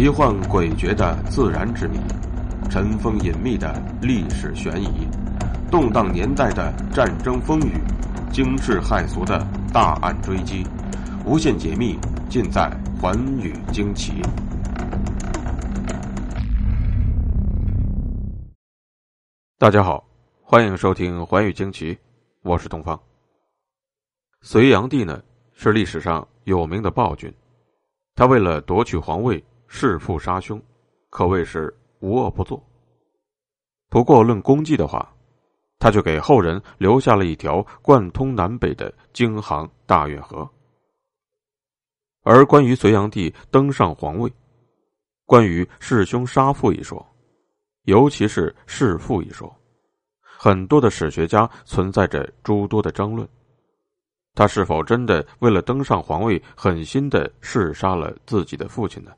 [0.00, 1.98] 奇幻诡谲的自然之谜，
[2.70, 5.06] 尘封隐秘的历史悬疑，
[5.70, 7.74] 动荡年代的战争风雨，
[8.32, 10.66] 惊世骇俗的大案追击，
[11.26, 11.98] 无限解密
[12.30, 14.22] 尽在《寰宇惊奇》。
[19.58, 20.02] 大家好，
[20.42, 21.94] 欢迎收听《寰宇惊奇》，
[22.40, 22.98] 我是东方。
[24.40, 27.30] 隋炀帝呢，是历史上有名的暴君，
[28.14, 29.44] 他为了夺取皇位。
[29.72, 30.60] 弑父杀兄，
[31.10, 32.60] 可谓是无恶不作。
[33.88, 35.14] 不过论功绩的话，
[35.78, 40.48] 他却给后人留下了一条贯通南北的京杭大运河。
[42.22, 44.30] 而关于隋炀帝登上皇位，
[45.24, 47.06] 关于弑兄杀父一说，
[47.84, 49.56] 尤其是弑父一说，
[50.20, 53.26] 很多的史学家存在着诸多的争论：
[54.34, 59.12] 他是否真的为了登上皇位，狠心的弑杀了自己的父亲呢？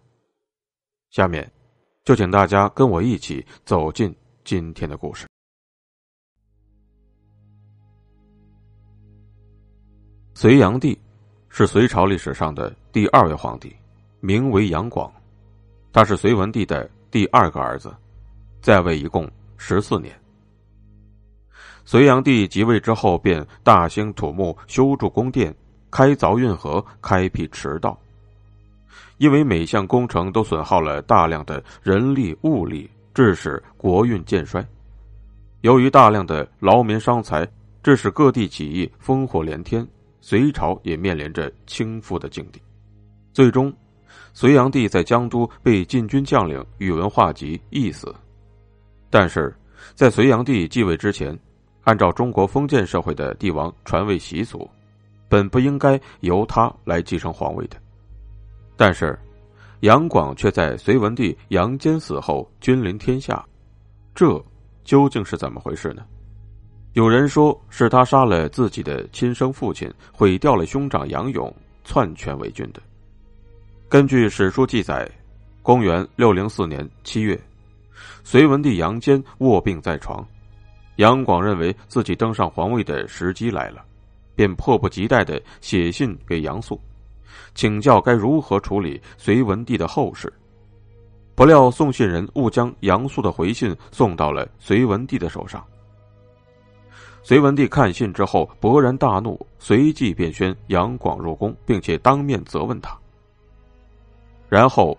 [1.12, 1.48] 下面，
[2.04, 5.26] 就请大家跟我一起走进今天的故事。
[10.32, 10.98] 隋炀帝
[11.50, 13.76] 是隋朝历史上的第二位皇帝，
[14.20, 15.12] 名为杨广，
[15.92, 17.94] 他是隋文帝的第二个儿子，
[18.62, 20.18] 在位一共十四年。
[21.84, 25.54] 隋炀帝即位之后，便大兴土木，修筑宫殿，
[25.90, 28.00] 开凿运河，开辟驰道。
[29.18, 34.66] 因为每项工程都损耗了大量的人力物力，致使国运渐衰。
[35.60, 37.46] 由于大量的劳民伤财，
[37.82, 39.86] 致使各地起义烽火连天，
[40.20, 42.60] 隋朝也面临着倾覆的境地。
[43.32, 43.72] 最终，
[44.34, 48.12] 隋炀帝在江都被禁军将领宇文化及缢死。
[49.08, 49.54] 但是，
[49.94, 51.38] 在隋炀帝继位之前，
[51.82, 54.68] 按照中国封建社会的帝王传位习俗，
[55.28, 57.76] 本不应该由他来继承皇位的。
[58.76, 59.18] 但是，
[59.80, 63.44] 杨广却在隋文帝杨坚死后君临天下，
[64.14, 64.42] 这
[64.84, 66.04] 究竟是怎么回事呢？
[66.94, 72.82] 有人说是他杀了自己的亲生父亲，毁掉了兄长杨勇，篡权为君的。
[73.88, 75.10] 根据史书记载，
[75.62, 77.40] 公元六零四年七月，
[78.24, 80.26] 隋文帝杨坚卧病在床，
[80.96, 83.82] 杨广认为自己登上皇位的时机来了，
[84.34, 86.80] 便迫不及待的写信给杨素。
[87.54, 90.32] 请教该如何处理隋文帝的后事，
[91.34, 95.64] 不料送信人误将杨素的回信送到了隋文帝的手上。
[97.22, 102.98] 隋文帝看信之后勃然大怒，随即便宣杨广入宫，并且当面责问他。
[104.48, 104.98] 然后，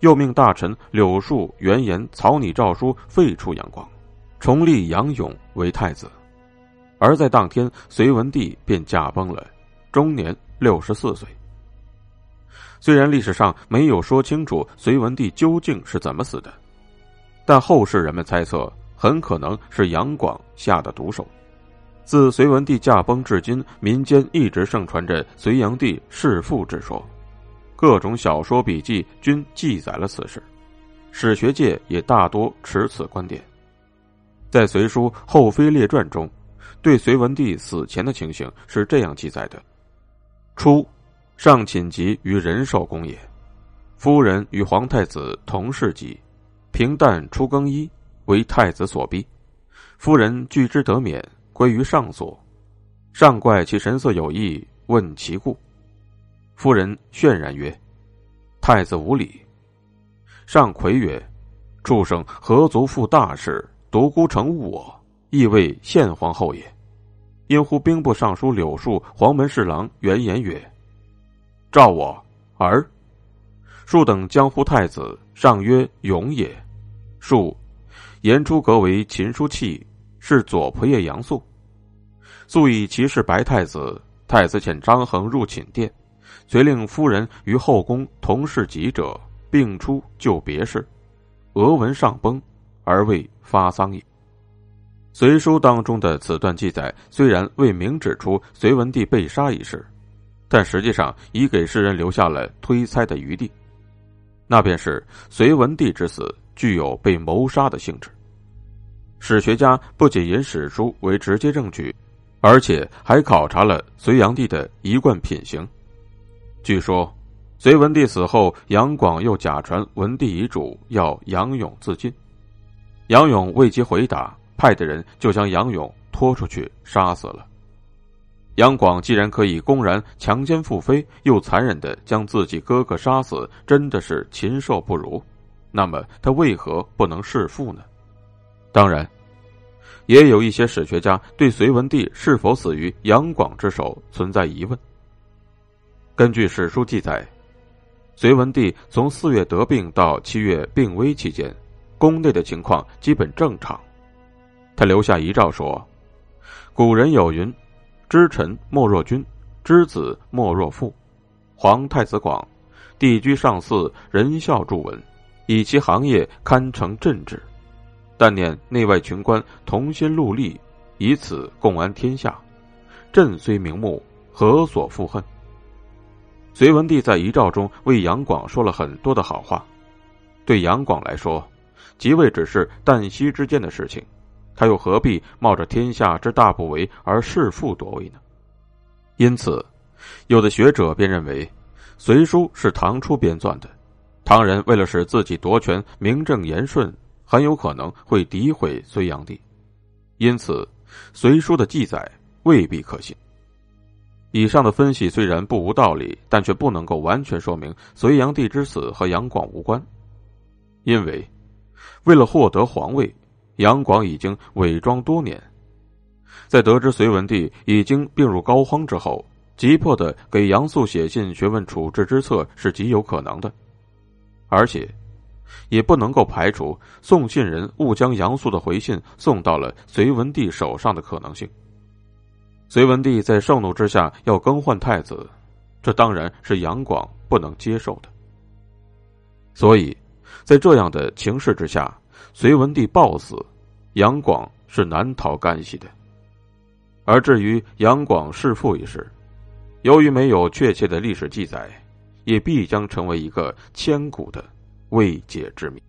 [0.00, 3.86] 又命大臣柳树、元言草拟诏书废除杨广，
[4.38, 6.10] 重立杨勇为太子。
[6.98, 9.46] 而在当天，隋文帝便驾崩了，
[9.90, 11.28] 终年六十四岁。
[12.86, 16.54] 虽然历史上没有说清楚隋文帝究竟是怎么死的，
[17.44, 21.26] 但后世人们猜测很可能是杨广下的毒手。
[22.04, 27.04] 自隋文帝驾崩至今，民间一直盛传着隋炀帝弑父之说，
[27.74, 30.40] 各种小说笔记均记载了此事，
[31.10, 33.42] 史学界也大多持此观点。
[34.48, 36.30] 在《隋书·后妃列传》中，
[36.80, 39.60] 对隋文帝死前的情形是这样记载的：
[40.54, 40.86] 初。
[41.36, 43.16] 上寝疾于仁寿宫也，
[43.96, 46.18] 夫人与皇太子同侍疾，
[46.72, 47.88] 平淡出更衣，
[48.24, 49.24] 为太子所逼。
[49.98, 52.38] 夫人拒之得免，归于上所。
[53.12, 55.56] 上怪其神色有异，问其故。
[56.54, 57.74] 夫人泫然曰
[58.60, 59.40] ：“太子无礼。”
[60.46, 61.22] 上魁曰
[61.84, 66.64] ：“畜生何足负大事，独孤成误我，亦为献皇后也。”
[67.48, 70.72] 因呼兵部尚书柳树、黄门侍郎原言曰。
[71.70, 72.16] 召我
[72.56, 72.88] 儿，
[73.84, 76.50] 庶等江湖太子上曰勇也。
[77.20, 77.56] 庶
[78.22, 79.84] 言出阁为秦书契，
[80.18, 81.42] 是左仆射杨素。
[82.46, 85.92] 素以其是白太子，太子遣张衡入寝殿，
[86.46, 89.20] 遂令夫人与后宫同侍疾者，
[89.50, 90.86] 并出就别事。
[91.54, 92.40] 俄闻上崩，
[92.84, 94.02] 而未发丧也。
[95.12, 99.84] 隋书当中的此段记载，虽然未明指出隋文帝被杀一事。
[100.48, 103.50] 但实际上已给世人留下了推猜的余地，
[104.46, 108.08] 那便是隋文帝之死具有被谋杀的性质。
[109.18, 111.94] 史学家不仅引史书为直接证据，
[112.40, 115.66] 而且还考察了隋炀帝的一贯品行。
[116.62, 117.12] 据说，
[117.58, 122.12] 隋文帝死后，杨广又假传文帝遗嘱，要杨勇自尽。
[123.08, 127.46] 杨勇未及回答，派的人就将杨勇拖出去杀死了。
[128.56, 135.22] 杨广既然可以公然强奸妇妃，又残忍的将自己哥哥杀死，真的是禽兽不如。
[135.70, 137.82] 那么他为何不能弑父呢？
[138.72, 139.06] 当然，
[140.06, 144.78] 也有一些史学家对隋文帝是否死于杨广之手存在疑问。
[146.14, 147.26] 根据史书记载，
[148.14, 151.54] 隋文帝从四月得病到七月病危期间，
[151.98, 153.78] 宫内的情况基本正常。
[154.74, 155.86] 他留下遗诏说
[156.72, 157.52] ：“古人有云。”
[158.08, 159.24] 知臣莫若君，
[159.64, 160.94] 知子莫若父。
[161.56, 162.46] 皇太子广，
[162.98, 165.02] 帝居上寺，仁孝著文，
[165.46, 167.42] 以其行业堪称朕治。
[168.16, 170.58] 但念内外群官同心戮力，
[170.98, 172.38] 以此共安天下。
[173.12, 174.00] 朕虽明目，
[174.32, 175.22] 何所负恨？
[176.54, 179.64] 隋文帝在遗诏中为杨广说了很多的好话。
[180.44, 181.46] 对杨广来说，
[181.98, 184.00] 即位只是旦夕之间的事情。
[184.56, 188.18] 他又何必冒着天下之大不韪而弑父夺位呢？
[189.18, 189.64] 因此，
[190.28, 191.44] 有的学者便认为，
[191.98, 193.68] 《隋书》是唐初编撰的，
[194.24, 196.92] 唐人为了使自己夺权名正言顺，
[197.24, 199.40] 很有可能会诋毁隋炀帝，
[200.16, 200.54] 因此，
[201.12, 202.10] 《隋书》的记载
[202.42, 203.14] 未必可信。
[204.32, 209.82] 以上的分析虽然不无道理，但却不能够完全说明隋炀帝之死和杨广无关，
[210.84, 211.26] 因为，
[212.04, 213.14] 为了获得皇位。
[213.56, 215.42] 杨广已经伪装多年，
[216.46, 219.24] 在得知隋文帝已经病入膏肓之后，
[219.56, 223.50] 急迫的给杨素写信询问处置之策是极有可能的，
[224.48, 224.86] 而且，
[225.70, 231.48] 也不能够排除送信人误将杨素的回信送到了隋文帝手上的可能性。
[232.68, 235.26] 隋文帝在盛怒之下要更换太子，
[235.82, 238.08] 这当然是杨广不能接受的。
[239.54, 239.96] 所以，
[240.44, 241.96] 在这样的情势之下。
[242.38, 243.34] 隋文帝暴死，
[243.94, 245.86] 杨广是难逃干系的。
[247.06, 249.10] 而至于杨广弑父一事，
[249.80, 251.66] 由于没有确切的历史记载，
[252.24, 254.44] 也必将成为一个千古的
[254.90, 255.82] 未解之谜。